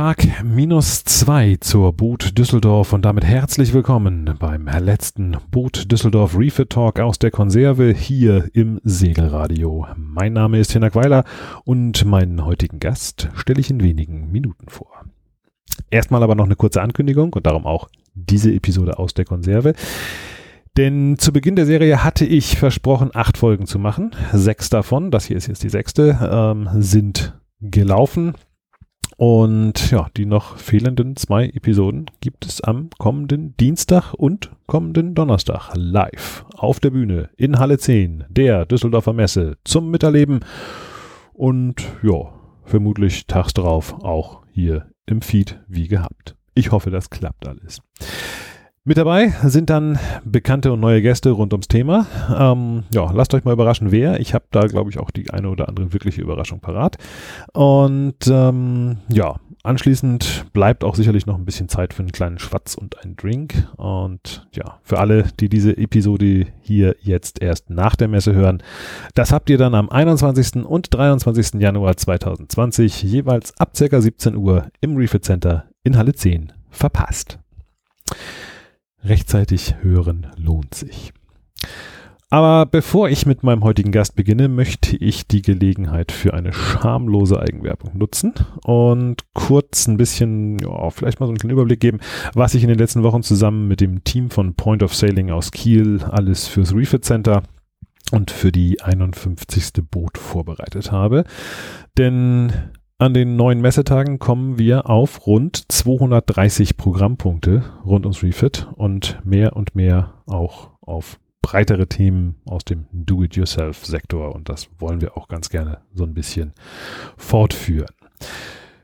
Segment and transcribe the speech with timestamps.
[0.00, 6.70] Tag minus zwei zur Boot Düsseldorf und damit herzlich willkommen beim letzten Boot Düsseldorf Refit
[6.70, 9.86] Talk aus der Konserve hier im Segelradio.
[9.98, 11.24] Mein Name ist Hinak Weiler
[11.66, 15.04] und meinen heutigen Gast stelle ich in wenigen Minuten vor.
[15.90, 19.74] Erstmal aber noch eine kurze Ankündigung und darum auch diese Episode aus der Konserve.
[20.78, 24.12] Denn zu Beginn der Serie hatte ich versprochen, acht Folgen zu machen.
[24.32, 28.32] Sechs davon, das hier ist jetzt die sechste, ähm, sind gelaufen.
[29.20, 35.72] Und ja, die noch fehlenden zwei Episoden gibt es am kommenden Dienstag und kommenden Donnerstag
[35.74, 40.40] live auf der Bühne in Halle 10 der Düsseldorfer Messe zum Miterleben
[41.34, 42.32] und ja,
[42.64, 46.34] vermutlich tags drauf auch hier im Feed wie gehabt.
[46.54, 47.82] Ich hoffe, das klappt alles.
[48.90, 52.08] Mit dabei sind dann bekannte und neue Gäste rund ums Thema.
[52.36, 54.18] Ähm, ja, lasst euch mal überraschen, wer.
[54.18, 56.96] Ich habe da, glaube ich, auch die eine oder andere wirkliche Überraschung parat.
[57.52, 62.74] Und ähm, ja, anschließend bleibt auch sicherlich noch ein bisschen Zeit für einen kleinen Schwatz
[62.74, 63.68] und einen Drink.
[63.76, 68.60] Und ja, für alle, die diese Episode hier jetzt erst nach der Messe hören,
[69.14, 70.64] das habt ihr dann am 21.
[70.66, 71.60] und 23.
[71.60, 74.00] Januar 2020 jeweils ab ca.
[74.00, 77.38] 17 Uhr im Refit Center in Halle 10 verpasst.
[79.02, 81.12] Rechtzeitig hören lohnt sich.
[82.32, 87.40] Aber bevor ich mit meinem heutigen Gast beginne, möchte ich die Gelegenheit für eine schamlose
[87.40, 88.34] Eigenwerbung nutzen
[88.64, 91.98] und kurz ein bisschen, ja, vielleicht mal so einen kleinen Überblick geben,
[92.32, 95.50] was ich in den letzten Wochen zusammen mit dem Team von Point of Sailing aus
[95.50, 97.42] Kiel alles fürs Refit Center
[98.12, 99.84] und für die 51.
[99.90, 101.24] Boot vorbereitet habe.
[101.98, 102.52] Denn
[103.00, 109.56] an den neuen Messetagen kommen wir auf rund 230 Programmpunkte rund ums Refit und mehr
[109.56, 115.48] und mehr auch auf breitere Themen aus dem Do-it-yourself-Sektor und das wollen wir auch ganz
[115.48, 116.52] gerne so ein bisschen
[117.16, 117.88] fortführen.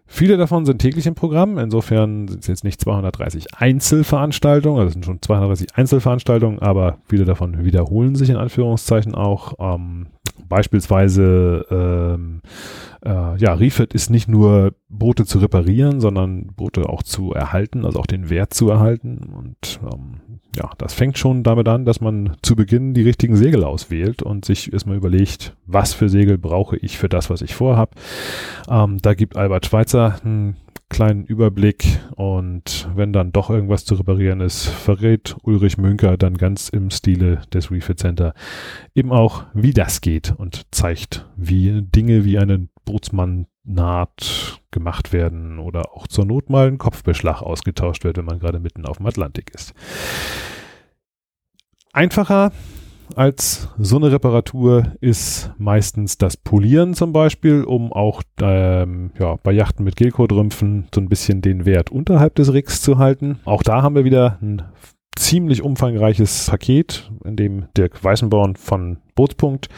[0.07, 4.93] Viele davon sind täglich im Programm, insofern sind es jetzt nicht 230 Einzelveranstaltungen, also es
[4.95, 9.55] sind schon 230 Einzelveranstaltungen, aber viele davon wiederholen sich in Anführungszeichen auch.
[9.59, 10.07] Ähm,
[10.49, 12.43] beispielsweise ähm,
[13.05, 18.01] äh, ja, Refit ist nicht nur Boote zu reparieren, sondern Boote auch zu erhalten, also
[18.01, 19.31] auch den Wert zu erhalten.
[19.37, 23.65] Und ähm, ja, das fängt schon damit an, dass man zu Beginn die richtigen Segel
[23.65, 27.95] auswählt und sich erstmal überlegt, was für Segel brauche ich für das, was ich vorhab.
[28.69, 30.57] Ähm, da gibt Albert Schweitzer einen
[30.89, 36.69] kleinen Überblick und wenn dann doch irgendwas zu reparieren ist, verrät Ulrich Münker dann ganz
[36.69, 38.35] im Stile des Refit Center
[38.95, 45.93] eben auch, wie das geht und zeigt, wie Dinge wie eine Bootsmann-Naht gemacht werden oder
[45.93, 49.51] auch zur Not mal ein Kopfbeschlag ausgetauscht wird, wenn man gerade mitten auf dem Atlantik
[49.55, 49.75] ist.
[51.93, 52.53] Einfacher
[53.15, 59.53] als so eine Reparatur ist meistens das Polieren zum Beispiel, um auch ähm, ja, bei
[59.53, 63.39] Yachten mit Gelcoat-Rümpfen so ein bisschen den Wert unterhalb des Rigs zu halten.
[63.45, 64.63] Auch da haben wir wieder ein
[65.17, 69.69] ziemlich umfangreiches Paket, in dem Dirk Weißenborn von Bootspunkt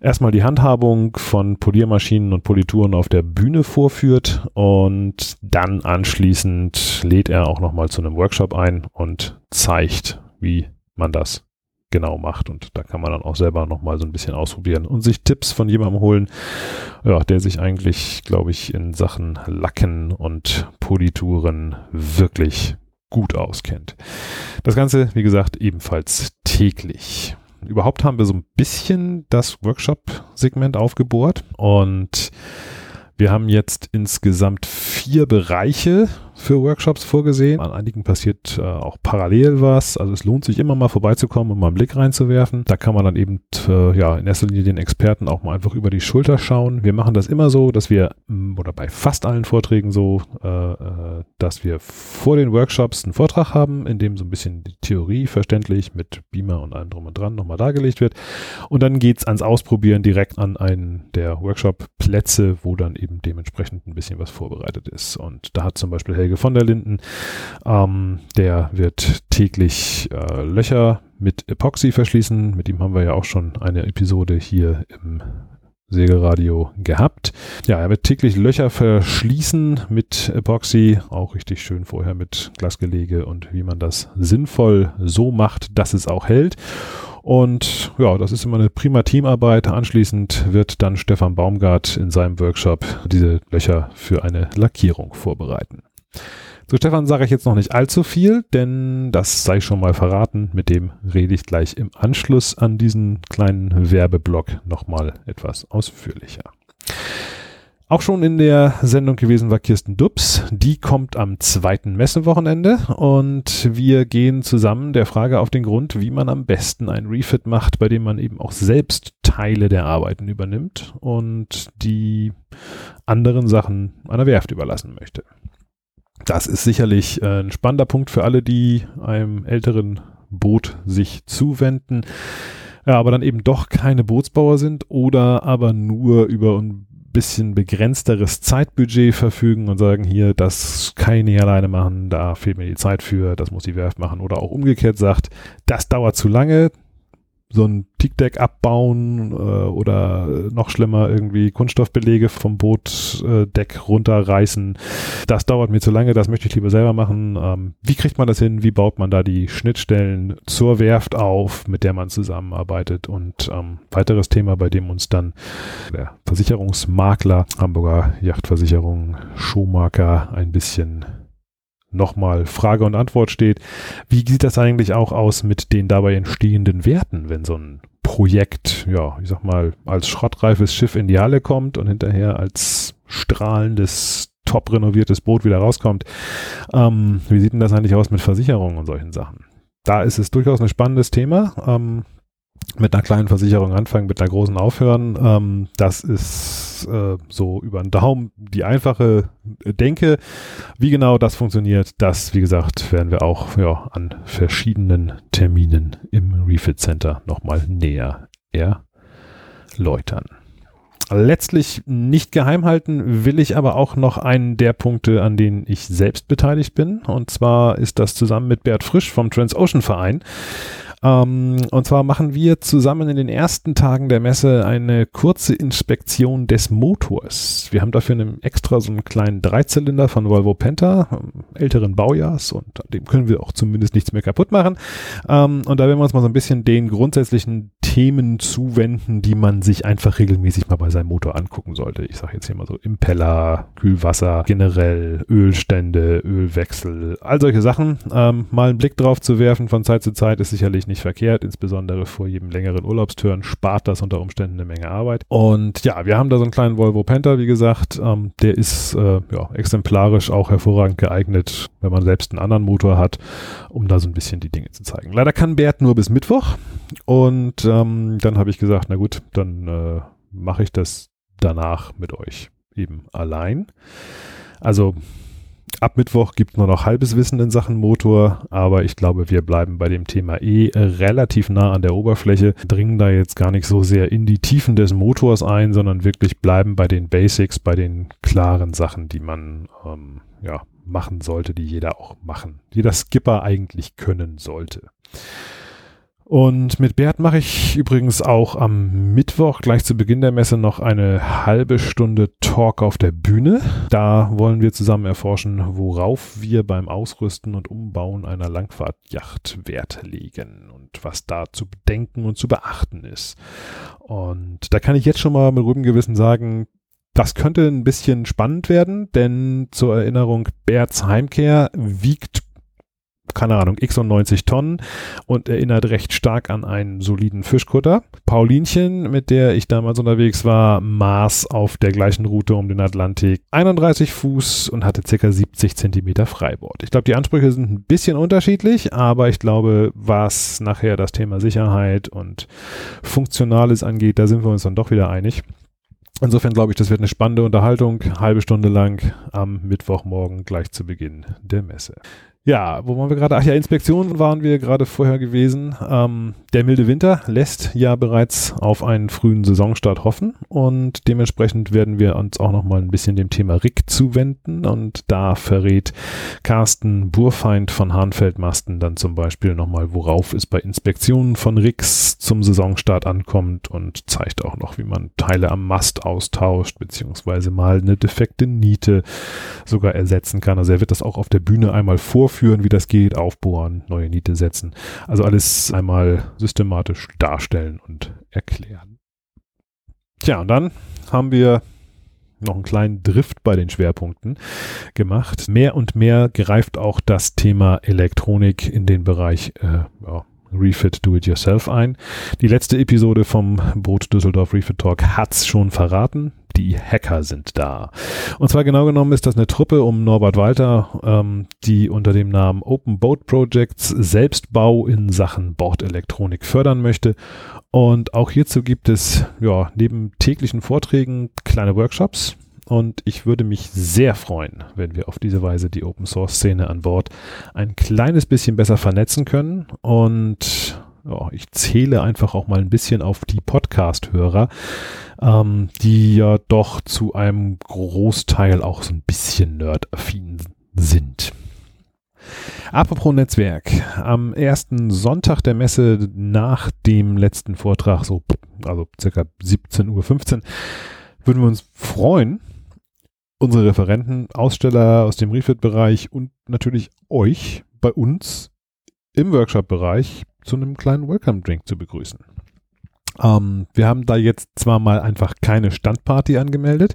[0.00, 7.28] erstmal die Handhabung von Poliermaschinen und Polituren auf der Bühne vorführt und dann anschließend lädt
[7.28, 11.44] er auch nochmal zu einem Workshop ein und zeigt, wie man das
[11.90, 12.50] genau macht.
[12.50, 15.52] Und da kann man dann auch selber nochmal so ein bisschen ausprobieren und sich Tipps
[15.52, 16.28] von jemandem holen,
[17.04, 22.76] ja, der sich eigentlich, glaube ich, in Sachen Lacken und Polituren wirklich
[23.10, 23.96] gut auskennt.
[24.62, 27.36] Das Ganze, wie gesagt, ebenfalls täglich.
[27.66, 32.30] Überhaupt haben wir so ein bisschen das Workshop-Segment aufgebohrt und
[33.16, 37.60] wir haben jetzt insgesamt vier Bereiche für Workshops vorgesehen.
[37.60, 39.96] An einigen passiert äh, auch parallel was.
[39.96, 42.62] Also es lohnt sich immer mal vorbeizukommen und mal einen Blick reinzuwerfen.
[42.64, 45.74] Da kann man dann eben äh, ja in erster Linie den Experten auch mal einfach
[45.74, 46.84] über die Schulter schauen.
[46.84, 50.48] Wir machen das immer so, dass wir mm, oder bei fast allen Vorträgen so, äh,
[50.48, 54.76] äh, dass wir vor den Workshops einen Vortrag haben, in dem so ein bisschen die
[54.80, 58.14] Theorie verständlich mit Beamer und allem drum und dran nochmal dargelegt wird.
[58.68, 63.94] Und dann geht's ans Ausprobieren direkt an einen der Workshop-Plätze, wo dann eben dementsprechend ein
[63.94, 65.16] bisschen was vorbereitet ist.
[65.16, 66.98] Und da hat zum Beispiel Helge von der Linden.
[67.64, 72.56] Ähm, der wird täglich äh, Löcher mit Epoxy verschließen.
[72.56, 75.22] Mit ihm haben wir ja auch schon eine Episode hier im
[75.90, 77.32] Segelradio gehabt.
[77.66, 83.52] Ja, er wird täglich Löcher verschließen mit Epoxy, auch richtig schön vorher mit Glasgelege und
[83.52, 86.56] wie man das sinnvoll so macht, dass es auch hält.
[87.22, 89.66] Und ja, das ist immer eine prima Teamarbeit.
[89.66, 95.82] Anschließend wird dann Stefan Baumgart in seinem Workshop diese Löcher für eine Lackierung vorbereiten.
[96.66, 100.50] Zu Stefan sage ich jetzt noch nicht allzu viel, denn das sei schon mal verraten.
[100.52, 106.44] Mit dem rede ich gleich im Anschluss an diesen kleinen Werbeblock nochmal etwas ausführlicher.
[107.90, 110.44] Auch schon in der Sendung gewesen war Kirsten Dubs.
[110.50, 116.10] Die kommt am zweiten Messewochenende und wir gehen zusammen der Frage auf den Grund, wie
[116.10, 120.28] man am besten ein Refit macht, bei dem man eben auch selbst Teile der Arbeiten
[120.28, 122.34] übernimmt und die
[123.06, 125.24] anderen Sachen einer Werft überlassen möchte.
[126.24, 130.00] Das ist sicherlich äh, ein spannender Punkt für alle, die einem älteren
[130.30, 132.02] Boot sich zuwenden,
[132.84, 139.14] aber dann eben doch keine Bootsbauer sind oder aber nur über ein bisschen begrenzteres Zeitbudget
[139.14, 143.02] verfügen und sagen, hier, das kann ich nicht alleine machen, da fehlt mir die Zeit
[143.02, 145.28] für, das muss die Werft machen oder auch umgekehrt sagt,
[145.66, 146.70] das dauert zu lange,
[147.50, 154.76] so ein Tickdeck abbauen äh, oder noch schlimmer irgendwie Kunststoffbelege vom Bootdeck äh, runterreißen.
[155.26, 157.38] Das dauert mir zu lange, das möchte ich lieber selber machen.
[157.40, 158.62] Ähm, wie kriegt man das hin?
[158.62, 163.08] Wie baut man da die Schnittstellen zur Werft auf, mit der man zusammenarbeitet?
[163.08, 165.32] Und ähm, weiteres Thema, bei dem uns dann
[165.92, 171.06] der Versicherungsmakler Hamburger Yachtversicherung Schumacher ein bisschen
[171.90, 173.60] nochmal Frage und Antwort steht.
[174.08, 178.86] Wie sieht das eigentlich auch aus mit den dabei entstehenden Werten, wenn so ein Projekt,
[178.90, 184.32] ja, ich sag mal, als schrottreifes Schiff in die Halle kommt und hinterher als strahlendes,
[184.44, 186.04] top renoviertes Boot wieder rauskommt?
[186.72, 189.44] Ähm, wie sieht denn das eigentlich aus mit Versicherungen und solchen Sachen?
[189.84, 191.54] Da ist es durchaus ein spannendes Thema.
[191.66, 192.04] Ähm,
[192.76, 195.18] mit einer kleinen Versicherung anfangen, mit einer großen aufhören.
[195.20, 199.30] Ähm, das ist äh, so über den Daumen die einfache
[199.64, 200.18] Denke.
[200.78, 206.44] Wie genau das funktioniert, das, wie gesagt, werden wir auch ja, an verschiedenen Terminen im
[206.46, 210.24] Refit Center nochmal näher erläutern.
[211.10, 215.86] Letztlich nicht geheim halten will ich aber auch noch einen der Punkte, an denen ich
[215.86, 216.98] selbst beteiligt bin.
[217.06, 220.22] Und zwar ist das zusammen mit Bert Frisch vom Transocean Verein
[221.02, 226.46] ähm, und zwar machen wir zusammen in den ersten Tagen der Messe eine kurze Inspektion
[226.46, 227.68] des Motors.
[227.70, 232.52] Wir haben dafür einen extra so einen kleinen Dreizylinder von Volvo Penta, ähm, älteren Baujahrs
[232.52, 234.76] und dem können wir auch zumindest nichts mehr kaputt machen.
[235.28, 239.34] Ähm, und da werden wir uns mal so ein bisschen den grundsätzlichen Themen zuwenden, die
[239.34, 242.04] man sich einfach regelmäßig mal bei seinem Motor angucken sollte.
[242.04, 247.98] Ich sage jetzt hier mal so Impeller, Kühlwasser, generell Ölstände, Ölwechsel, all solche Sachen.
[248.12, 251.44] Ähm, mal einen Blick drauf zu werfen von Zeit zu Zeit ist sicherlich nicht verkehrt,
[251.44, 255.24] insbesondere vor jedem längeren Urlaubstouren spart das unter Umständen eine Menge Arbeit.
[255.28, 258.94] Und ja, wir haben da so einen kleinen Volvo Penta, wie gesagt, ähm, der ist
[258.94, 263.18] äh, ja, exemplarisch auch hervorragend geeignet, wenn man selbst einen anderen Motor hat,
[263.68, 265.12] um da so ein bisschen die Dinge zu zeigen.
[265.12, 266.56] Leider kann Bert nur bis Mittwoch
[267.04, 270.00] und ähm, dann habe ich gesagt, na gut, dann äh,
[270.32, 273.66] mache ich das danach mit euch eben allein.
[274.60, 274.94] Also
[275.80, 279.42] Ab Mittwoch gibt es nur noch halbes Wissen in Sachen Motor, aber ich glaube, wir
[279.42, 283.66] bleiben bei dem Thema eh relativ nah an der Oberfläche, dringen da jetzt gar nicht
[283.66, 287.74] so sehr in die Tiefen des Motors ein, sondern wirklich bleiben bei den Basics, bei
[287.74, 293.42] den klaren Sachen, die man ähm, ja, machen sollte, die jeder auch machen, jeder Skipper
[293.42, 294.88] eigentlich können sollte.
[296.28, 300.78] Und mit Bert mache ich übrigens auch am Mittwoch gleich zu Beginn der Messe noch
[300.78, 303.62] eine halbe Stunde Talk auf der Bühne.
[303.88, 310.70] Da wollen wir zusammen erforschen, worauf wir beim Ausrüsten und Umbauen einer Langfahrtjacht Wert legen
[310.70, 313.38] und was da zu bedenken und zu beachten ist.
[313.98, 316.66] Und da kann ich jetzt schon mal mit ruhigem Gewissen sagen,
[317.14, 322.47] das könnte ein bisschen spannend werden, denn zur Erinnerung, Berts Heimkehr wiegt
[323.34, 324.82] keine Ahnung, x und 90 Tonnen
[325.26, 328.02] und erinnert recht stark an einen soliden Fischkutter.
[328.26, 333.42] Paulinchen, mit der ich damals unterwegs war, maß auf der gleichen Route um den Atlantik
[333.50, 336.82] 31 Fuß und hatte circa 70 Zentimeter Freibord.
[336.82, 341.40] Ich glaube, die Ansprüche sind ein bisschen unterschiedlich, aber ich glaube, was nachher das Thema
[341.40, 342.48] Sicherheit und
[343.02, 345.42] Funktionales angeht, da sind wir uns dann doch wieder einig.
[346.20, 350.84] Insofern glaube ich, das wird eine spannende Unterhaltung, halbe Stunde lang am Mittwochmorgen gleich zu
[350.84, 351.94] Beginn der Messe.
[352.48, 353.36] Ja, wo waren wir gerade?
[353.36, 355.76] Ach ja, Inspektionen waren wir gerade vorher gewesen.
[355.86, 361.98] Ähm, der milde Winter lässt ja bereits auf einen frühen Saisonstart hoffen und dementsprechend werden
[361.98, 365.92] wir uns auch nochmal ein bisschen dem Thema Rick zuwenden und da verrät
[366.42, 372.42] Carsten Burfeind von Hahnfeldmasten dann zum Beispiel nochmal, worauf es bei Inspektionen von Ricks zum
[372.42, 377.98] Saisonstart ankommt und zeigt auch noch, wie man Teile am Mast austauscht, beziehungsweise mal eine
[377.98, 379.02] defekte Niete
[379.66, 380.56] sogar ersetzen kann.
[380.56, 383.82] Also er wird das auch auf der Bühne einmal vorführen vorführen, wie das geht, aufbohren,
[383.88, 384.74] neue Niete setzen.
[385.06, 388.98] Also alles einmal systematisch darstellen und erklären.
[390.20, 390.70] Tja, und dann
[391.10, 391.62] haben wir
[392.40, 394.38] noch einen kleinen Drift bei den Schwerpunkten
[394.94, 395.48] gemacht.
[395.48, 401.16] Mehr und mehr greift auch das Thema Elektronik in den Bereich äh, ja, Refit Do
[401.16, 401.96] It Yourself ein.
[402.40, 406.32] Die letzte Episode vom Boot Düsseldorf Refit Talk hat's schon verraten.
[406.56, 407.90] Die Hacker sind da.
[408.38, 412.30] Und zwar genau genommen ist das eine Truppe um Norbert Walter, ähm, die unter dem
[412.30, 417.14] Namen Open Boat Projects Selbstbau in Sachen Bordelektronik fördern möchte.
[417.70, 422.36] Und auch hierzu gibt es ja neben täglichen Vorträgen kleine Workshops,
[422.68, 426.68] und ich würde mich sehr freuen, wenn wir auf diese Weise die Open Source Szene
[426.68, 427.08] an Bord
[427.54, 429.68] ein kleines bisschen besser vernetzen können.
[429.80, 434.50] Und ja, ich zähle einfach auch mal ein bisschen auf die Podcast-Hörer,
[435.22, 440.36] ähm, die ja doch zu einem Großteil auch so ein bisschen nerd-affin
[440.74, 441.32] sind.
[442.70, 443.70] Apropos Netzwerk.
[443.96, 448.22] Am ersten Sonntag der Messe nach dem letzten Vortrag, so
[448.66, 450.42] also circa 17.15 Uhr,
[451.24, 452.40] würden wir uns freuen,
[453.38, 458.50] unsere Referenten, Aussteller aus dem Refit-Bereich und natürlich euch bei uns
[459.14, 462.18] im Workshop-Bereich zu einem kleinen Welcome-Drink zu begrüßen.
[463.20, 466.94] Ähm, wir haben da jetzt zwar mal einfach keine Standparty angemeldet,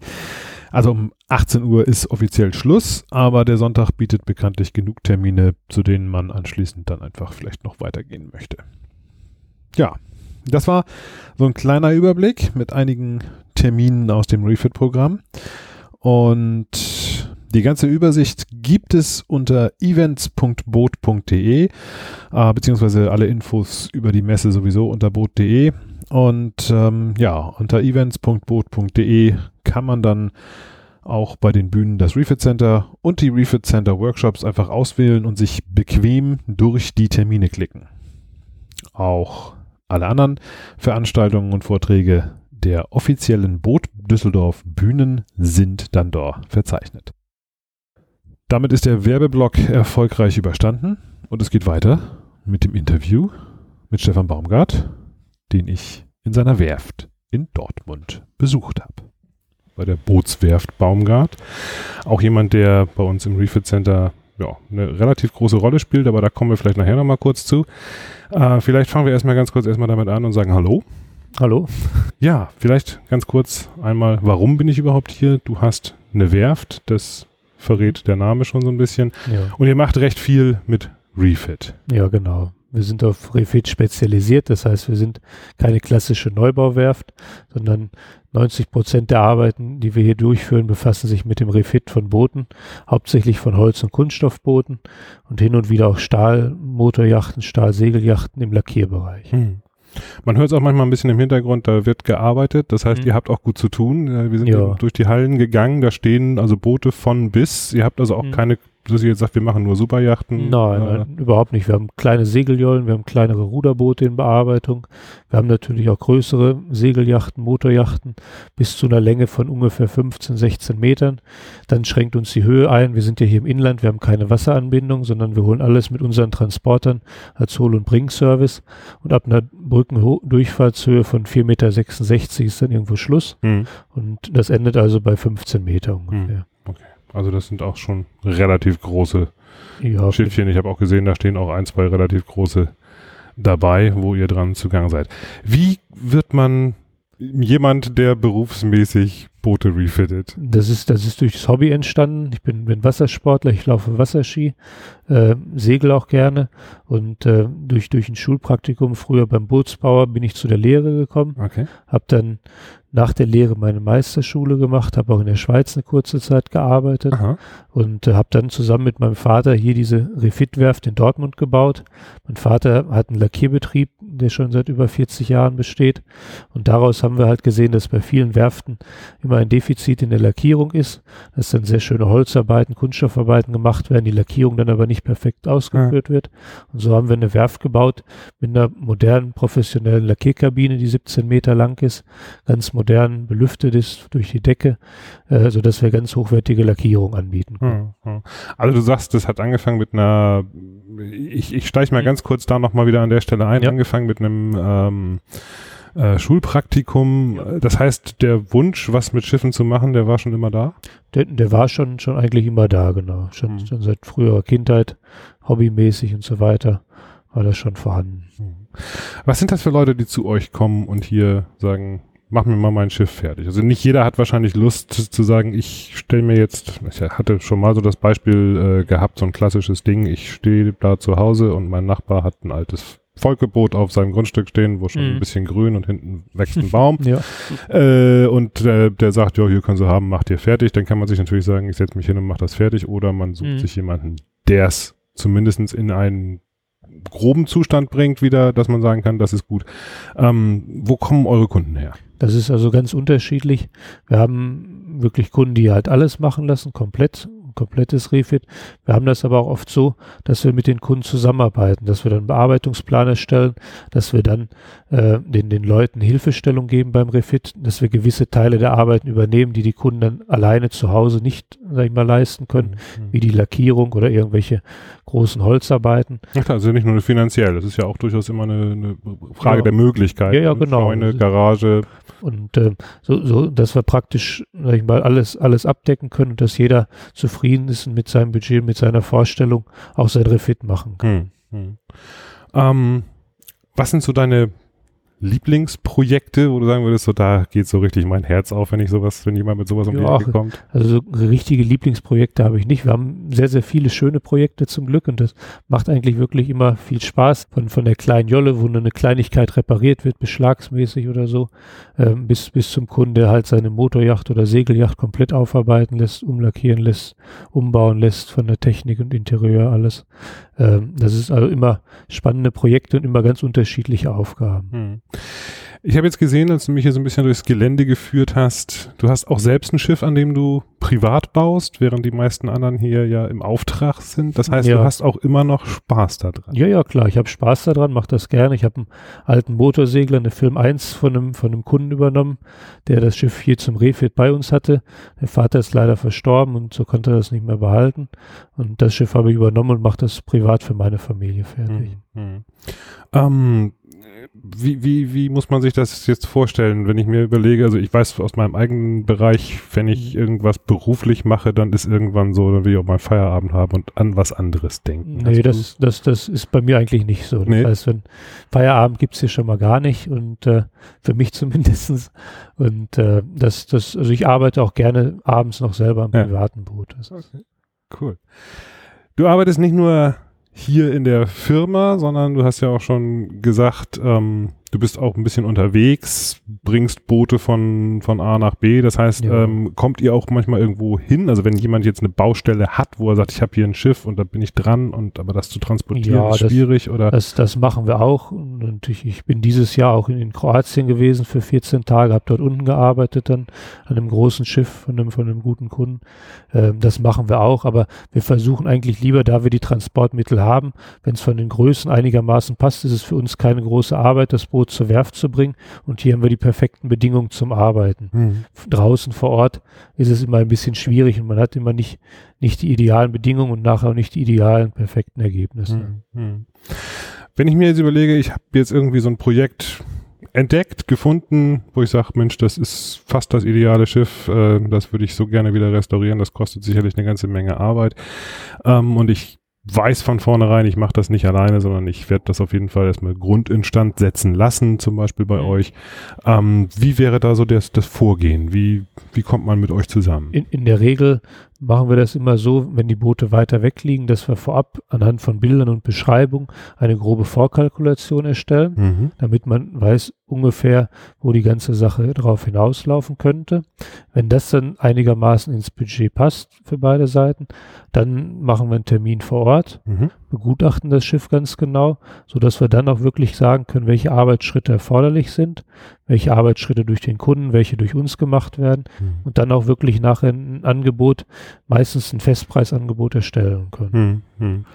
[0.73, 5.83] also um 18 Uhr ist offiziell Schluss, aber der Sonntag bietet bekanntlich genug Termine, zu
[5.83, 8.57] denen man anschließend dann einfach vielleicht noch weitergehen möchte.
[9.75, 9.95] Ja,
[10.47, 10.85] das war
[11.37, 13.19] so ein kleiner Überblick mit einigen
[13.53, 15.19] Terminen aus dem Refit-Programm.
[16.03, 16.67] Und
[17.53, 21.69] die ganze Übersicht gibt es unter events.boot.de,
[22.33, 25.71] äh, beziehungsweise alle Infos über die Messe sowieso unter boot.de.
[26.09, 30.31] Und ähm, ja, unter events.boot.de kann man dann
[31.03, 35.37] auch bei den Bühnen das Refit Center und die Refit Center Workshops einfach auswählen und
[35.37, 37.87] sich bequem durch die Termine klicken.
[38.91, 39.53] Auch
[39.87, 40.37] alle anderen
[40.77, 42.31] Veranstaltungen und Vorträge
[42.63, 47.13] der offiziellen Boot Düsseldorf Bühnen sind dann dort verzeichnet.
[48.47, 50.97] Damit ist der Werbeblock erfolgreich überstanden
[51.29, 53.29] und es geht weiter mit dem Interview
[53.89, 54.89] mit Stefan Baumgart,
[55.51, 58.93] den ich in seiner Werft in Dortmund besucht habe.
[59.75, 61.35] Bei der Bootswerft Baumgart.
[62.05, 66.21] Auch jemand, der bei uns im Refit Center ja, eine relativ große Rolle spielt, aber
[66.21, 67.65] da kommen wir vielleicht nachher nochmal kurz zu.
[68.29, 70.83] Äh, vielleicht fangen wir erstmal ganz kurz erstmal damit an und sagen Hallo.
[71.39, 71.65] Hallo.
[72.19, 75.39] Ja, vielleicht ganz kurz einmal, warum bin ich überhaupt hier?
[75.43, 77.25] Du hast eine Werft, das
[77.57, 79.11] verrät der Name schon so ein bisschen.
[79.31, 79.51] Ja.
[79.57, 81.73] Und ihr macht recht viel mit Refit.
[81.91, 82.51] Ja, genau.
[82.71, 85.21] Wir sind auf Refit spezialisiert, das heißt, wir sind
[85.57, 87.13] keine klassische Neubauwerft,
[87.51, 87.89] sondern
[88.31, 92.47] 90 Prozent der Arbeiten, die wir hier durchführen, befassen sich mit dem Refit von Booten,
[92.89, 94.79] hauptsächlich von Holz- und Kunststoffbooten
[95.29, 99.31] und hin und wieder auch Stahlmotorjachten, Stahlsegeljachten im Lackierbereich.
[99.31, 99.61] Hm.
[100.25, 102.71] Man hört es auch manchmal ein bisschen im Hintergrund, da wird gearbeitet.
[102.71, 103.07] Das heißt, mhm.
[103.07, 104.31] ihr habt auch gut zu tun.
[104.31, 104.75] Wir sind ja.
[104.75, 107.73] durch die Hallen gegangen, da stehen also Boote von bis.
[107.73, 108.31] Ihr habt also auch mhm.
[108.31, 110.49] keine dass ihr jetzt sagt, wir machen nur Superjachten?
[110.49, 111.67] Nein, äh, nein, überhaupt nicht.
[111.67, 114.87] Wir haben kleine Segeljollen, wir haben kleinere Ruderboote in Bearbeitung.
[115.29, 118.15] Wir haben natürlich auch größere Segeljachten, Motorjachten
[118.55, 121.21] bis zu einer Länge von ungefähr 15, 16 Metern.
[121.67, 122.93] Dann schränkt uns die Höhe ein.
[122.93, 126.01] Wir sind ja hier im Inland, wir haben keine Wasseranbindung, sondern wir holen alles mit
[126.01, 127.01] unseren Transportern
[127.35, 128.63] als Hol- und Bringservice.
[129.01, 131.67] Und ab einer Brückendurchfahrtshöhe von 4,66 Meter
[132.45, 133.37] ist dann irgendwo Schluss.
[133.41, 133.65] Mhm.
[133.95, 136.39] Und das endet also bei 15 Meter ungefähr.
[136.39, 136.52] Mhm.
[137.13, 139.27] Also das sind auch schon relativ große
[139.81, 140.47] ja, Schiffchen.
[140.49, 142.69] Ich habe auch gesehen, da stehen auch ein, zwei relativ große
[143.35, 145.09] dabei, wo ihr dran zugange seid.
[145.43, 146.75] Wie wird man
[147.17, 150.35] jemand, der berufsmäßig Boote refittet?
[150.37, 152.31] Das ist, das ist durchs Hobby entstanden.
[152.33, 154.55] Ich bin, bin Wassersportler, ich laufe Wasserski,
[155.07, 156.49] äh, segel auch gerne
[156.85, 161.35] und äh, durch, durch ein Schulpraktikum früher beim Bootsbauer bin ich zu der Lehre gekommen.
[161.39, 161.67] Okay.
[161.87, 162.39] Hab dann
[162.93, 167.13] nach der Lehre meine Meisterschule gemacht, habe auch in der Schweiz eine kurze Zeit gearbeitet
[167.13, 167.37] Aha.
[167.71, 171.83] und äh, habe dann zusammen mit meinem Vater hier diese Refit-Werft in Dortmund gebaut.
[172.27, 176.03] Mein Vater hat einen Lackierbetrieb, der schon seit über 40 Jahren besteht
[176.53, 178.77] und daraus haben wir halt gesehen, dass bei vielen Werften
[179.21, 181.03] immer ein Defizit in der Lackierung ist,
[181.35, 186.09] dass dann sehr schöne Holzarbeiten, Kunststoffarbeiten gemacht werden, die Lackierung dann aber nicht perfekt ausgeführt
[186.09, 186.15] ja.
[186.15, 186.29] wird
[186.71, 188.03] und so haben wir eine Werft gebaut
[188.39, 192.03] mit einer modernen, professionellen Lackierkabine, die 17 Meter lang ist,
[192.45, 194.77] ganz modern belüftet ist durch die Decke,
[195.29, 197.93] äh, so dass wir ganz hochwertige Lackierung anbieten können.
[198.03, 198.23] Hm, hm.
[198.57, 200.43] Also du sagst, das hat angefangen mit einer,
[200.99, 202.05] ich, ich steige mal mhm.
[202.05, 203.69] ganz kurz da nochmal wieder an der Stelle ein, ja.
[203.69, 205.19] angefangen mit einem ähm,
[205.95, 207.35] äh, Schulpraktikum.
[207.35, 207.59] Ja.
[207.59, 210.73] Das heißt, der Wunsch, was mit Schiffen zu machen, der war schon immer da?
[211.13, 213.29] Der, der war schon, schon eigentlich immer da, genau.
[213.31, 213.65] Schon, hm.
[213.65, 214.97] schon seit früherer Kindheit,
[215.47, 216.81] hobbymäßig und so weiter,
[217.33, 218.25] war das schon vorhanden.
[218.37, 218.67] Hm.
[219.25, 222.01] Was sind das für Leute, die zu euch kommen und hier sagen,
[222.33, 223.45] mach mir mal mein Schiff fertig.
[223.45, 227.59] Also nicht jeder hat wahrscheinlich Lust zu sagen, ich stelle mir jetzt, ich hatte schon
[227.59, 231.53] mal so das Beispiel äh, gehabt, so ein klassisches Ding, ich stehe da zu Hause
[231.53, 235.13] und mein Nachbar hat ein altes Volkeboot auf seinem Grundstück stehen, wo schon Mhm.
[235.13, 236.97] ein bisschen grün und hinten wächst ein Baum.
[237.03, 237.21] Ja.
[237.69, 240.71] Äh, und äh, der sagt, ja, hier können Sie haben, macht ihr fertig.
[240.71, 242.87] Dann kann man sich natürlich sagen, ich setze mich hin und mache das fertig.
[242.87, 243.59] Oder man sucht Mhm.
[243.59, 244.15] sich jemanden,
[244.47, 246.39] der es zumindest in einen
[247.09, 249.65] groben Zustand bringt, wieder, dass man sagen kann, das ist gut.
[250.15, 251.93] Ähm, wo kommen eure Kunden her?
[252.19, 253.69] Das ist also ganz unterschiedlich.
[254.07, 258.45] Wir haben wirklich Kunden, die halt alles machen lassen, komplett, komplettes Refit.
[258.85, 262.09] Wir haben das aber auch oft so, dass wir mit den Kunden zusammenarbeiten, dass wir
[262.09, 263.55] dann einen Bearbeitungsplan erstellen,
[263.91, 264.49] dass wir dann
[264.89, 269.53] äh, den, den Leuten Hilfestellung geben beim Refit, dass wir gewisse Teile der Arbeiten übernehmen,
[269.53, 272.77] die die Kunden dann alleine zu Hause nicht, sag ich mal, leisten können,
[273.11, 274.61] wie die Lackierung oder irgendwelche
[275.05, 276.19] großen Holzarbeiten.
[276.39, 278.97] Ach, also nicht nur finanziell, das ist ja auch durchaus immer eine, eine
[279.33, 279.63] Frage Ja.
[279.63, 280.33] der Möglichkeit.
[280.33, 280.81] Ja, ja, genau.
[280.87, 281.81] Scheune, Garage.
[282.21, 286.41] Und äh, so, so, dass wir praktisch, sag ich mal, alles, alles abdecken können und
[286.41, 290.97] dass jeder zufrieden ist und mit seinem Budget, mit seiner Vorstellung auch sein Refit machen
[290.97, 291.31] kann.
[291.51, 291.77] Hm, hm.
[292.53, 293.03] Ähm,
[293.75, 294.51] was sind so deine
[295.23, 298.89] Lieblingsprojekte, wo du sagen würdest, so da geht so richtig mein Herz auf, wenn ich
[298.89, 300.63] sowas, wenn jemand mit sowas um die Ja, Ecke kommt?
[300.69, 302.85] Also so richtige Lieblingsprojekte habe ich nicht.
[302.85, 305.33] Wir haben sehr, sehr viele schöne Projekte zum Glück und das
[305.69, 307.47] macht eigentlich wirklich immer viel Spaß.
[307.51, 311.47] Von, von der kleinen Jolle, wo nur eine Kleinigkeit repariert wird, beschlagsmäßig oder so,
[311.97, 316.79] ähm, bis, bis zum Kunden, der halt seine Motorjacht oder Segeljacht komplett aufarbeiten lässt, umlackieren
[316.79, 317.15] lässt,
[317.49, 320.05] umbauen lässt von der Technik und Interieur alles.
[320.57, 324.69] Ähm, das ist also immer spannende Projekte und immer ganz unterschiedliche Aufgaben.
[324.71, 325.01] Hm.
[325.85, 328.93] Ich habe jetzt gesehen, als du mich hier so ein bisschen durchs Gelände geführt hast,
[328.99, 332.77] du hast auch selbst ein Schiff, an dem du privat baust, während die meisten anderen
[332.77, 334.37] hier ja im Auftrag sind.
[334.37, 334.77] Das heißt, Ja.
[334.77, 336.53] du hast auch immer noch Spaß daran.
[336.55, 337.09] Ja, ja, klar.
[337.09, 338.55] Ich habe Spaß daran, mache das gerne.
[338.55, 338.87] Ich habe einen
[339.25, 342.37] alten Motorsegler, eine Film 1 von einem, von einem Kunden übernommen,
[342.87, 344.83] der das Schiff hier zum Refit bei uns hatte.
[345.19, 348.07] Der Vater ist leider verstorben und so konnte er das nicht mehr behalten.
[348.55, 351.97] Und das Schiff habe ich übernommen und mache das privat für meine Familie fertig.
[352.13, 352.45] Hm, hm.
[353.11, 353.73] Ähm,
[354.33, 357.93] wie, wie, wie muss man sich das jetzt vorstellen, wenn ich mir überlege, also ich
[357.93, 362.65] weiß aus meinem eigenen Bereich, wenn ich irgendwas beruflich mache, dann ist irgendwann so, dann
[362.65, 365.17] will ich auch mal Feierabend haben und an was anderes denken.
[365.17, 367.39] Nee, du- das, das, das ist bei mir eigentlich nicht so.
[367.39, 367.63] Das Nee.
[367.65, 368.03] heißt, wenn
[368.51, 370.63] Feierabend gibt's hier schon mal gar nicht und äh,
[371.01, 372.11] für mich zumindestens.
[372.55, 376.23] Und äh, das, das, also ich arbeite auch gerne abends noch selber am Ja.
[376.23, 376.95] privaten Boot.
[376.99, 377.13] Ist,
[377.99, 378.17] Cool.
[379.15, 380.15] Du arbeitest nicht nur
[380.53, 385.15] hier in der Firma, sondern du hast ja auch schon gesagt, ähm, du bist auch
[385.15, 388.81] ein bisschen unterwegs, bringst Boote von, von A nach B.
[388.81, 389.43] Das heißt, Ja.
[389.43, 391.29] ähm, kommt ihr auch manchmal irgendwo hin?
[391.29, 394.05] Also wenn jemand jetzt eine Baustelle hat, wo er sagt, ich habe hier ein Schiff
[394.05, 397.11] und da bin ich dran und aber das zu transportieren Ja, ist das- schwierig oder
[397.11, 398.31] Das, das machen wir auch.
[398.31, 402.23] Und ich, ich bin dieses Jahr auch in, in Kroatien gewesen für 14 Tage, habe
[402.25, 403.47] dort unten gearbeitet dann
[403.85, 406.01] an einem großen Schiff von einem, von einem guten Kunden.
[406.53, 410.73] Ähm, das machen wir auch, aber wir versuchen eigentlich lieber, da wir die Transportmittel haben,
[411.03, 414.47] wenn es von den Größen einigermaßen passt, ist es für uns keine große Arbeit, das
[414.47, 415.55] Boot zur Werft zu bringen.
[415.85, 418.45] Und hier haben wir die perfekten Bedingungen zum Arbeiten Hm.
[418.69, 419.61] draußen vor Ort
[419.97, 421.99] ist es immer ein bisschen schwierig und man hat immer nicht,
[422.39, 425.75] nicht die idealen Bedingungen und nachher auch nicht die idealen, perfekten Ergebnisse.
[425.75, 426.45] Hm, hm.
[427.35, 429.83] Wenn ich mir jetzt überlege, ich habe jetzt irgendwie so ein Projekt
[430.33, 435.05] entdeckt, gefunden, wo ich sage, Mensch, das ist fast das ideale Schiff, äh, das würde
[435.05, 437.95] ich so gerne wieder restaurieren, das kostet sicherlich eine ganze Menge Arbeit.
[438.65, 442.41] Ähm, und ich weiß von vornherein, ich mache das nicht alleine, sondern ich werde das
[442.41, 445.45] auf jeden Fall erstmal grundinstand setzen lassen, zum Beispiel bei Mhm.
[445.45, 445.73] euch.
[446.25, 448.53] Ähm, wie wäre da so das, das Vorgehen?
[448.53, 450.29] Wie, wie kommt man mit euch zusammen?
[450.33, 451.21] In, in der Regel
[451.65, 455.21] machen wir das immer so, wenn die Boote weiter weg liegen, dass wir vorab anhand
[455.21, 459.11] von Bildern und Beschreibung eine grobe Vorkalkulation erstellen, Mhm.
[459.17, 463.61] damit man weiß ungefähr, wo die ganze Sache drauf hinauslaufen könnte.
[464.13, 467.47] Wenn das dann einigermaßen ins Budget passt für beide Seiten,
[467.91, 470.09] dann machen wir einen Termin vor Ort, Mhm.
[470.37, 474.71] Begutachten das Schiff ganz genau, so dass wir dann auch wirklich sagen können, welche Arbeitsschritte
[474.73, 475.63] erforderlich sind,
[476.07, 479.05] welche Arbeitsschritte durch den Kunden, welche durch uns gemacht werden Mhm.
[479.25, 481.25] und dann auch wirklich nachher ein Angebot,
[481.67, 484.47] meistens ein Festpreisangebot erstellen können, Mhm.
[484.47, 484.65] Mhm.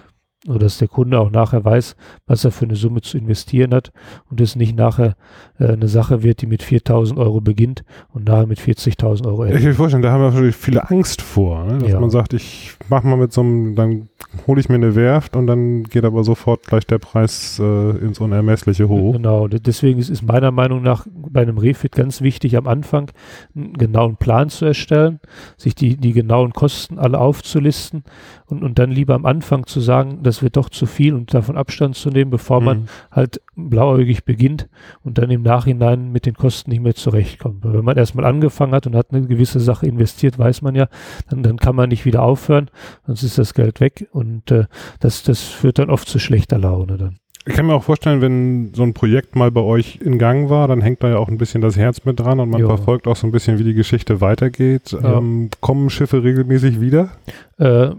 [0.47, 3.91] sodass der Kunde auch nachher weiß, was er für eine Summe zu investieren hat
[4.31, 5.17] und es nicht nachher
[5.59, 9.49] äh, eine Sache wird, die mit 4.000 Euro beginnt und nachher mit 40.000 Euro Ich
[9.49, 9.61] endet.
[9.63, 11.79] kann mir vorstellen, da haben wir natürlich viele Angst vor, ne?
[11.79, 11.99] dass Ja.
[11.99, 14.07] man sagt, ich mach mal mit so einem, dann
[14.45, 18.19] hole ich mir eine Werft und dann geht aber sofort gleich der Preis äh, ins
[18.19, 19.13] Unermessliche hoch.
[19.13, 23.09] Genau, de- deswegen ist es meiner Meinung nach bei einem Refit ganz wichtig, am Anfang
[23.55, 25.19] einen genauen Plan zu erstellen,
[25.57, 28.03] sich die, die genauen Kosten alle aufzulisten
[28.45, 31.57] und, und dann lieber am Anfang zu sagen, das wird doch zu viel und davon
[31.57, 32.85] Abstand zu nehmen, bevor man Mhm.
[33.11, 34.69] halt blauäugig beginnt
[35.03, 37.63] und dann im Nachhinein mit den Kosten nicht mehr zurechtkommt.
[37.65, 40.87] Weil wenn man erstmal angefangen hat und hat eine gewisse Sache investiert, weiß man ja,
[41.29, 42.69] dann, dann kann man nicht wieder aufhören,
[43.05, 44.65] sonst ist das Geld weg und äh,
[44.99, 47.17] das, das führt dann oft zu schlechter Laune dann.
[47.47, 50.67] Ich kann mir auch vorstellen, wenn so ein Projekt mal bei euch in Gang war,
[50.67, 52.67] dann hängt da ja auch ein bisschen das Herz mit dran und man Ja.
[52.67, 54.95] verfolgt auch so ein bisschen, wie die Geschichte weitergeht.
[55.01, 57.09] Ähm, kommen Schiffe regelmäßig wieder?
[57.59, 57.91] Äh,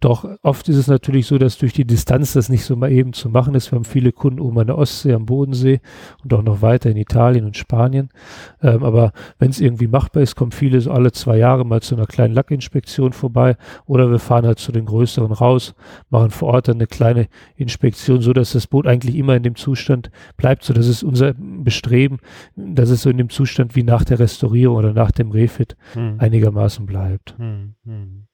[0.00, 3.12] doch oft ist es natürlich so, dass durch die Distanz das nicht so mal eben
[3.12, 3.70] zu machen ist.
[3.70, 5.80] Wir haben viele Kunden oben an der Ostsee, am Bodensee
[6.24, 8.08] und auch noch weiter in Italien und Spanien.
[8.62, 11.94] Ähm, aber wenn es irgendwie machbar ist, kommen viele so alle zwei Jahre mal zu
[11.94, 15.74] einer kleinen Lackinspektion vorbei oder wir fahren halt zu den größeren raus,
[16.08, 19.56] machen vor Ort dann eine kleine Inspektion, so dass das Boot eigentlich immer in dem
[19.56, 20.64] Zustand bleibt.
[20.64, 22.18] So, das ist unser Bestreben,
[22.56, 25.76] dass es so in dem Zustand wie nach der Restaurierung oder nach dem Refit
[26.18, 27.34] einigermaßen bleibt.
[27.38, 28.26] Hm, hm.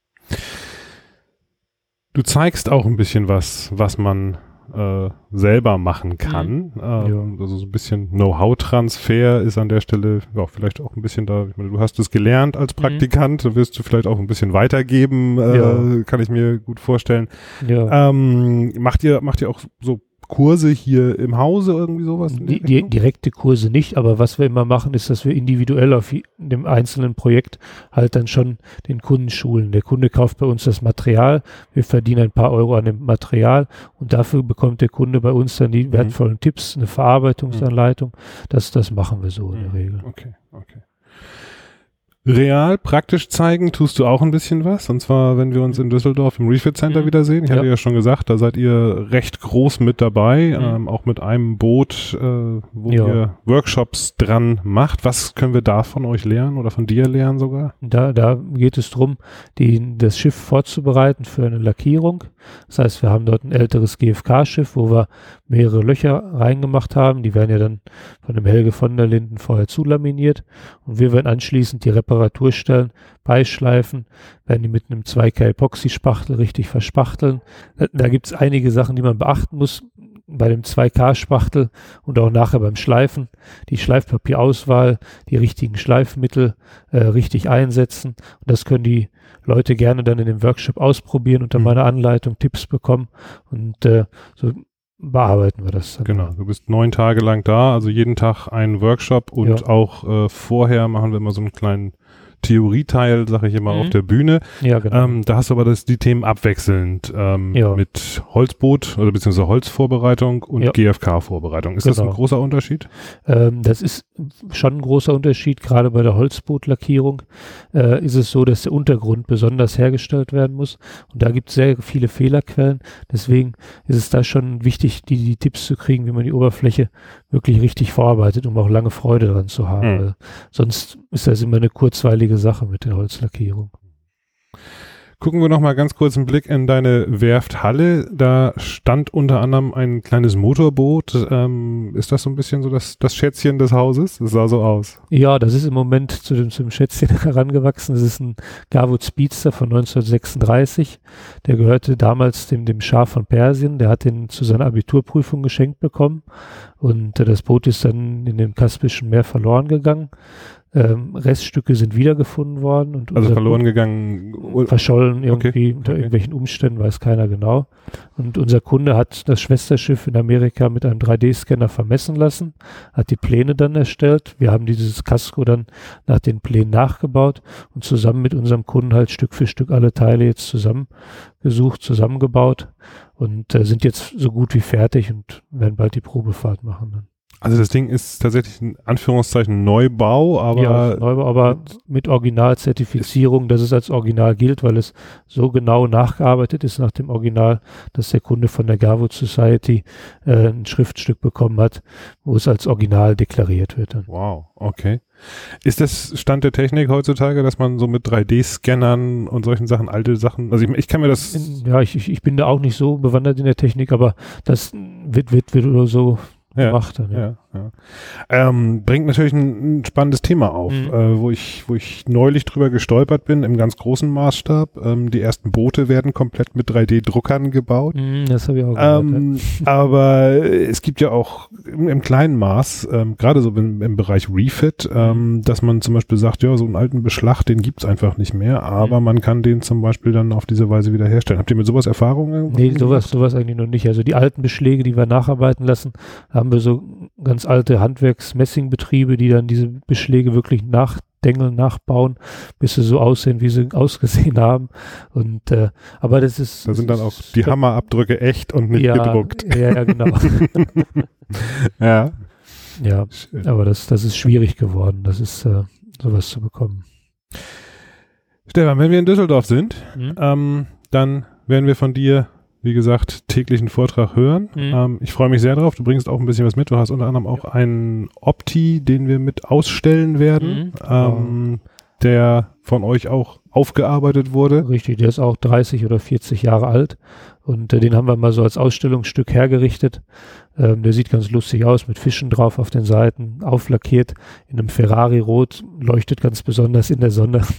[2.14, 4.38] Du zeigst auch ein bisschen was, was man
[4.74, 6.72] äh, selber machen kann.
[6.80, 11.26] Ähm, Also so ein bisschen Know-how-Transfer ist an der Stelle ja, vielleicht auch ein bisschen
[11.26, 11.46] da.
[11.50, 14.52] Ich meine, du hast es gelernt als Praktikant, da wirst du vielleicht auch ein bisschen
[14.52, 16.02] weitergeben, äh, Ja.
[16.04, 17.28] kann ich mir gut vorstellen.
[17.66, 18.10] Ja.
[18.10, 22.34] Ähm, macht ihr macht ihr auch so Kurse hier im Hause irgendwie sowas?
[22.36, 26.14] Die, die, direkte Kurse nicht, aber was wir immer machen, ist, dass wir individuell auf
[26.36, 27.58] dem einzelnen Projekt
[27.90, 29.72] halt dann schon den Kunden schulen.
[29.72, 33.68] Der Kunde kauft bei uns das Material, wir verdienen ein paar Euro an dem Material
[33.98, 38.12] und dafür bekommt der Kunde bei uns dann die wertvollen Tipps, eine Verarbeitungsanleitung.
[38.50, 39.76] Das, das machen wir so in der Mhm.
[39.76, 40.00] Regel.
[40.04, 40.80] Okay, okay.
[42.28, 44.90] Real, praktisch zeigen, tust du auch ein bisschen was.
[44.90, 47.06] Und zwar, wenn wir uns in Düsseldorf im Refit Center Mhm.
[47.06, 47.44] wiedersehen.
[47.44, 47.70] Ich hatte Ja.
[47.70, 50.64] ja schon gesagt, da seid ihr recht groß mit dabei, Mhm.
[50.64, 53.06] ähm, auch mit einem Boot, äh, wo Ja.
[53.06, 55.06] ihr Workshops dran macht.
[55.06, 57.72] Was können wir da von euch lernen oder von dir lernen sogar?
[57.80, 59.16] Da, da geht es darum,
[59.58, 62.24] das Schiff vorzubereiten für eine Lackierung.
[62.66, 65.08] Das heißt, wir haben dort ein älteres GFK-Schiff, wo wir
[65.48, 67.22] mehrere Löcher reingemacht haben.
[67.22, 67.80] Die werden ja dann
[68.20, 70.44] von dem Helge von der Linden vorher zulaminiert.
[70.86, 72.17] Und wir werden anschließend die Reparatur
[72.50, 72.92] stellen,
[73.24, 74.06] beischleifen,
[74.46, 77.40] werden die mit einem 2K Epoxy-Spachtel richtig verspachteln.
[77.92, 79.82] Da, gibt es einige Sachen, die man beachten muss
[80.26, 81.70] bei dem 2K-Spachtel
[82.02, 83.28] und auch nachher beim Schleifen.
[83.70, 84.98] Die Schleifpapierauswahl,
[85.30, 86.54] die richtigen Schleifmittel
[86.90, 88.10] äh, richtig einsetzen.
[88.10, 89.08] Und das können die
[89.44, 91.64] Leute gerne dann in dem Workshop ausprobieren, unter Mhm.
[91.64, 93.08] meiner Anleitung Tipps bekommen
[93.50, 94.04] und äh,
[94.36, 94.52] so
[94.98, 96.04] bearbeiten wir das dann.
[96.04, 99.66] Genau, du bist neun Tage lang da, also jeden Tag ein Workshop und Ja.
[99.68, 101.92] auch äh, vorher machen wir immer so einen kleinen
[102.42, 103.80] Theorieteil, sage ich immer, Mhm.
[103.80, 104.40] auf der Bühne.
[104.60, 105.04] Ja, genau.
[105.04, 107.74] Ähm, da hast du aber das, die Themen abwechselnd ähm, Ja.
[107.74, 110.70] mit Holzboot oder beziehungsweise Holzvorbereitung und Ja.
[110.72, 111.76] GFK-Vorbereitung.
[111.76, 112.14] Ist das ein Genau.
[112.16, 112.88] großer Unterschied?
[113.26, 114.04] Ähm, das ist
[114.52, 115.60] schon ein großer Unterschied.
[115.62, 117.22] Gerade bei der Holzbootlackierung
[117.74, 120.78] äh, ist es so, dass der Untergrund besonders hergestellt werden muss.
[121.12, 122.80] Und da gibt es sehr viele Fehlerquellen.
[123.12, 123.52] Deswegen
[123.86, 126.90] ist es da schon wichtig, die, die Tipps zu kriegen, wie man die Oberfläche
[127.30, 129.88] wirklich richtig vorarbeitet, um auch lange Freude daran zu haben.
[129.98, 130.14] Mhm.
[130.50, 133.70] Sonst ist das immer eine kurzweilige Sache mit der Holzlackierung.
[135.20, 138.08] Gucken wir noch mal ganz kurz einen Blick in deine Werfthalle.
[138.12, 141.26] Da stand unter anderem ein kleines Motorboot.
[141.28, 144.18] Ähm, ist das so ein bisschen so das, das Schätzchen des Hauses?
[144.18, 145.02] Das sah so aus.
[145.10, 147.96] Ja, das ist im Moment zu dem, zu dem Schätzchen herangewachsen.
[147.96, 148.36] Das ist ein
[148.70, 151.00] Garwood Speedster von 1936.
[151.46, 153.78] Der gehörte damals dem, dem Schah von Persien.
[153.78, 156.22] Der hat den zu seiner Abiturprüfung geschenkt bekommen.
[156.76, 160.10] Und äh, das Boot ist dann in dem Kaspischen Meer verloren gegangen.
[160.74, 162.94] Ähm, Reststücke sind wiedergefunden worden.
[162.94, 164.66] Und Also verloren Boot gegangen.
[164.66, 166.00] verschollen irgendwie unter okay.
[166.00, 167.66] irgendwelchen Umständen, weiß keiner genau.
[168.18, 172.52] Und unser Kunde hat das Schwesterschiff in Amerika mit einem 3D-Scanner vermessen lassen,
[172.92, 174.36] hat die Pläne dann erstellt.
[174.38, 175.66] Wir haben dieses Casco dann
[176.06, 177.40] nach den Plänen nachgebaut
[177.74, 182.68] und zusammen mit unserem Kunden halt Stück für Stück alle Teile jetzt zusammengesucht, zusammengebaut
[183.14, 187.06] und äh, sind jetzt so gut wie fertig und werden bald die Probefahrt machen dann.
[187.40, 193.60] Also das Ding ist tatsächlich in Anführungszeichen Neubau, aber ja, Neubau, aber mit Originalzertifizierung, dass
[193.60, 194.92] es als Original gilt, weil es
[195.26, 197.60] so genau nachgearbeitet ist nach dem Original,
[197.92, 199.84] dass der Kunde von der Garwood Society
[200.26, 201.82] äh, ein Schriftstück bekommen hat,
[202.24, 203.94] wo es als Original deklariert wird.
[203.94, 204.04] Dann.
[204.08, 205.00] Wow, okay.
[205.62, 210.16] Ist das Stand der Technik heutzutage, dass man so mit 3D-Scannern und solchen Sachen, alte
[210.16, 212.76] Sachen, also ich, ich kann mir das, ja, ich, ich, ich bin da auch nicht
[212.76, 216.18] so bewandert in der Technik, aber das wird, wird, wird oder so
[216.56, 217.10] ja, gemacht dann.
[217.10, 217.36] Ja.
[217.54, 217.70] Ja.
[218.28, 220.88] Ähm, bringt natürlich ein, ein spannendes Thema auf, Mhm.
[220.92, 224.70] äh, wo ich, wo ich neulich drüber gestolpert bin, im ganz großen Maßstab.
[224.84, 227.94] Ähm, die ersten Boote werden komplett mit 3D-Druckern gebaut.
[227.94, 228.78] Mm, Das habe ich auch gehört.
[228.78, 228.98] ja.
[229.00, 233.96] Ähm, aber es gibt ja auch im, im kleinen Maß, ähm, gerade so im, im
[233.96, 237.84] Bereich Refit, ähm, dass man zum Beispiel sagt, ja, so einen alten Beschlag, den gibt's
[237.84, 239.04] einfach nicht mehr, aber Mhm.
[239.04, 241.38] man kann den zum Beispiel dann auf diese Weise wieder herstellen.
[241.38, 242.52] Habt ihr mit sowas Erfahrungen?
[242.52, 243.86] Nee, sowas, sowas eigentlich noch nicht.
[243.88, 245.92] Also die alten Beschläge, die wir nacharbeiten lassen,
[246.30, 246.82] haben wir so
[247.22, 252.16] ganz alte Handwerks-Messingbetriebe, die dann diese Beschläge wirklich nach Dengel nachbauen,
[252.58, 254.68] bis sie so aussehen, wie sie ausgesehen haben.
[255.12, 255.70] Und äh,
[256.00, 256.68] aber das ist.
[256.68, 259.44] Da sind dann auch die Hammerabdrücke echt und nicht ja, gedruckt.
[259.54, 260.06] Ja, ja, genau.
[261.80, 262.10] ja.
[262.80, 263.06] Ja,
[263.46, 265.02] aber das, das ist schwierig geworden.
[265.02, 265.64] Das ist äh,
[266.00, 266.84] sowas zu bekommen.
[268.46, 270.14] Stefan, wenn wir in Düsseldorf sind, Mhm.
[270.18, 272.28] ähm, dann werden wir von dir,
[272.62, 274.48] wie gesagt, täglichen Vortrag hören.
[274.54, 274.62] Mhm.
[274.74, 275.74] Ähm, ich freue mich sehr drauf.
[275.74, 276.70] Du bringst auch ein bisschen was mit.
[276.70, 280.90] Du hast unter anderem auch einen Opti, den wir mit ausstellen werden, Mhm.
[280.90, 281.60] ähm,
[282.02, 284.68] der von euch auch aufgearbeitet wurde.
[284.68, 286.96] Richtig, der ist auch 30 oder 40 Jahre alt
[287.48, 290.02] und äh, den haben wir mal so als Ausstellungsstück hergerichtet.
[290.58, 294.12] Ähm, der sieht ganz lustig aus mit Fischen drauf auf den Seiten, auflackiert
[294.48, 297.42] in einem Ferrari-Rot, leuchtet ganz besonders in der Sonne.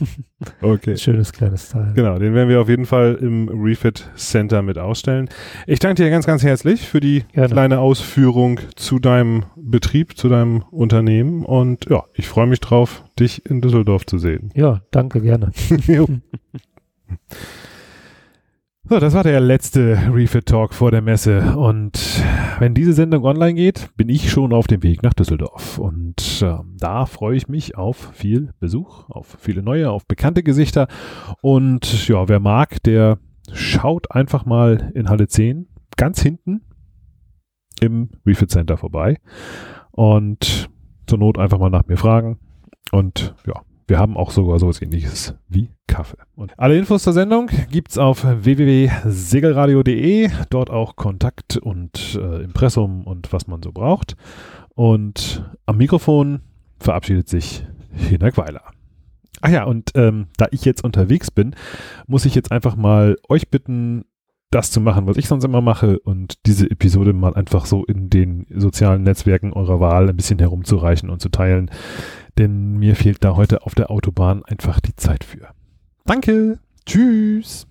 [0.61, 0.95] Okay.
[0.95, 1.91] Schönes kleines Teil.
[1.95, 5.29] Genau, den werden wir auf jeden Fall im Refit Center mit ausstellen.
[5.67, 7.49] Ich danke dir ganz, ganz herzlich für die Gerne.
[7.49, 13.45] kleine Ausführung zu deinem Betrieb, zu deinem Unternehmen und ja, ich freue mich drauf, dich
[13.45, 14.51] in Düsseldorf zu sehen.
[14.55, 15.51] Ja, danke, gerne.
[18.89, 21.55] So, das war der letzte Refit Talk vor der Messe.
[21.55, 22.23] Und
[22.57, 25.77] wenn diese Sendung online geht, bin ich schon auf dem Weg nach Düsseldorf.
[25.77, 30.87] Und ähm, da freue ich mich auf viel Besuch, auf viele neue, auf bekannte Gesichter.
[31.43, 33.19] Und ja, wer mag, der
[33.53, 36.61] schaut einfach mal in Halle 10 ganz hinten
[37.81, 39.17] im Refit Center vorbei.
[39.91, 40.71] Und
[41.05, 42.39] zur Not einfach mal nach mir fragen.
[42.91, 46.17] Und ja, wir haben auch sogar sowas ähnliches wie Kaffee.
[46.35, 50.29] Und alle Infos zur Sendung gibt's auf www.segelradio.de.
[50.49, 54.15] Dort auch Kontakt und äh, Impressum und was man so braucht.
[54.75, 56.41] Und am Mikrofon
[56.79, 58.61] verabschiedet sich Hinak Weiler.
[59.41, 61.55] Ach ja, und ähm, da ich jetzt unterwegs bin,
[62.07, 64.05] muss ich jetzt einfach mal euch bitten,
[64.51, 68.09] das zu machen, was ich sonst immer mache und diese Episode mal einfach so in
[68.09, 71.69] den sozialen Netzwerken eurer Wahl ein bisschen herumzureichen und zu teilen,
[72.37, 75.49] denn mir fehlt da heute auf der Autobahn einfach die Zeit für.
[76.05, 77.68] Danke, tschüss.